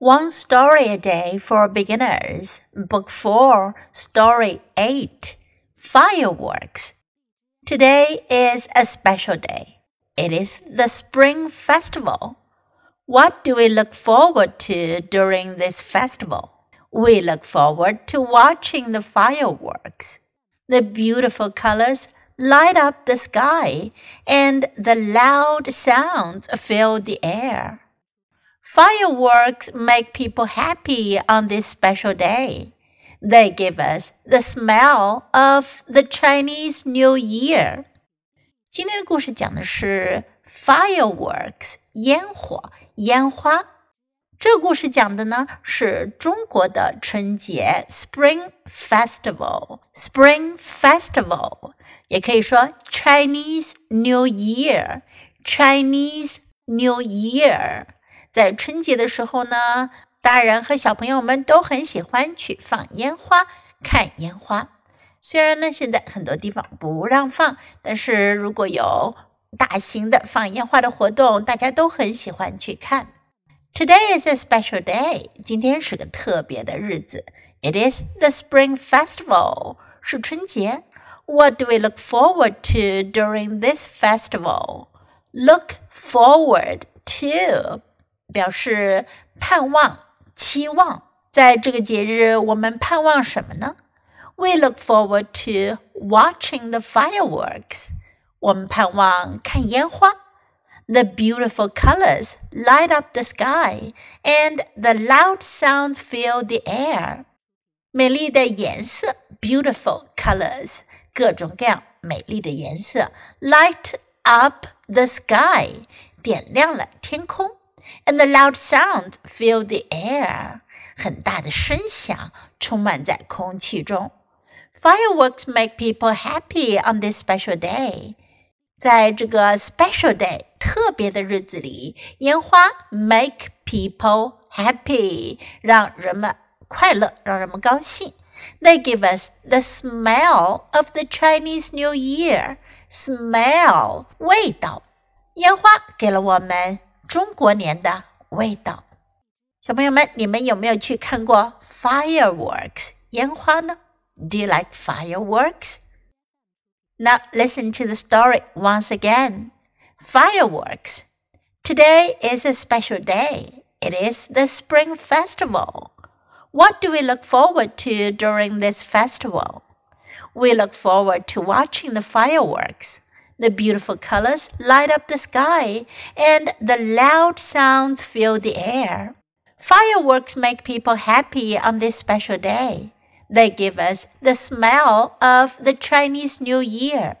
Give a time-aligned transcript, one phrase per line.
[0.00, 5.36] One Story a Day for Beginners, Book 4, Story 8
[5.76, 6.94] Fireworks.
[7.66, 9.80] Today is a special day.
[10.16, 12.38] It is the Spring Festival.
[13.04, 16.50] What do we look forward to during this festival?
[16.90, 20.20] We look forward to watching the fireworks.
[20.66, 22.08] The beautiful colors
[22.38, 23.92] light up the sky,
[24.26, 27.79] and the loud sounds fill the air.
[28.69, 32.73] Fireworks make people happy on this special day.
[33.21, 37.85] They give us the smell of the Chinese New Year.
[38.69, 43.65] 今天的故事讲的是 fireworks 烟火烟花。
[44.37, 51.71] 这个故事讲的呢是中国的春节 Spring Festival。Spring Festival
[52.09, 57.85] 也可以说 Chinese New Year。Chinese New Year。
[58.31, 59.89] 在春节的时候呢，
[60.21, 63.47] 大人和小朋友们都很喜欢去放烟花、
[63.83, 64.69] 看烟花。
[65.19, 69.15] 虽然呢，现在很多地方不让放，但是如果有
[69.57, 73.07] 大型的放烟花的活动，大家都很喜欢去看。
[73.73, 77.25] Today is a special day，今天是个特别的日子。
[77.61, 80.83] It is the Spring Festival，是春节。
[81.25, 87.81] What do we look forward to during this festival？Look forward to
[88.33, 89.05] 表示
[89.39, 89.99] 盼望、
[90.35, 91.03] 期望。
[91.31, 93.75] 在这个节日，我们盼望什么呢？
[94.35, 97.89] We look forward to watching the fireworks。
[98.39, 100.13] 我们盼望看烟花。
[100.87, 107.25] The beautiful colors light up the sky, and the loud sounds fill the air.
[107.91, 110.81] 美丽的颜色，beautiful colors，
[111.13, 115.87] 各种各样美丽的颜色，light up the sky，
[116.21, 117.57] 点亮了天空。
[118.09, 120.61] and the loud sounds fill the air.
[120.97, 124.11] 很大的声响充满在空气中。
[124.73, 128.15] Fireworks make people happy on this special day.
[128.77, 136.35] 在这个 special day 特别的日子里，烟花 make people happy，让人们
[136.67, 138.13] 快乐，让人们高兴。
[138.61, 142.57] They give us the smell of the Chinese New Year.
[142.89, 144.83] Smell 味道，
[145.35, 146.79] 烟花给了我们
[147.09, 148.83] 中国年的味道。
[149.61, 153.77] 小朋友们，你们有没有去看过 fireworks 烟花呢？
[154.15, 155.77] Do you like fireworks?
[156.97, 159.51] Now listen to the story once again.
[159.99, 161.05] Fireworks.
[161.63, 163.63] Today is a special day.
[163.81, 165.91] It is the Spring Festival.
[166.51, 169.63] What do we look forward to during this festival?
[170.33, 173.01] We look forward to watching the fireworks.
[173.40, 179.14] The beautiful colors light up the sky, and the loud sounds fill the air.
[179.58, 182.92] Fireworks make people happy on this special day.
[183.30, 187.16] They give us the smell of the Chinese New Year.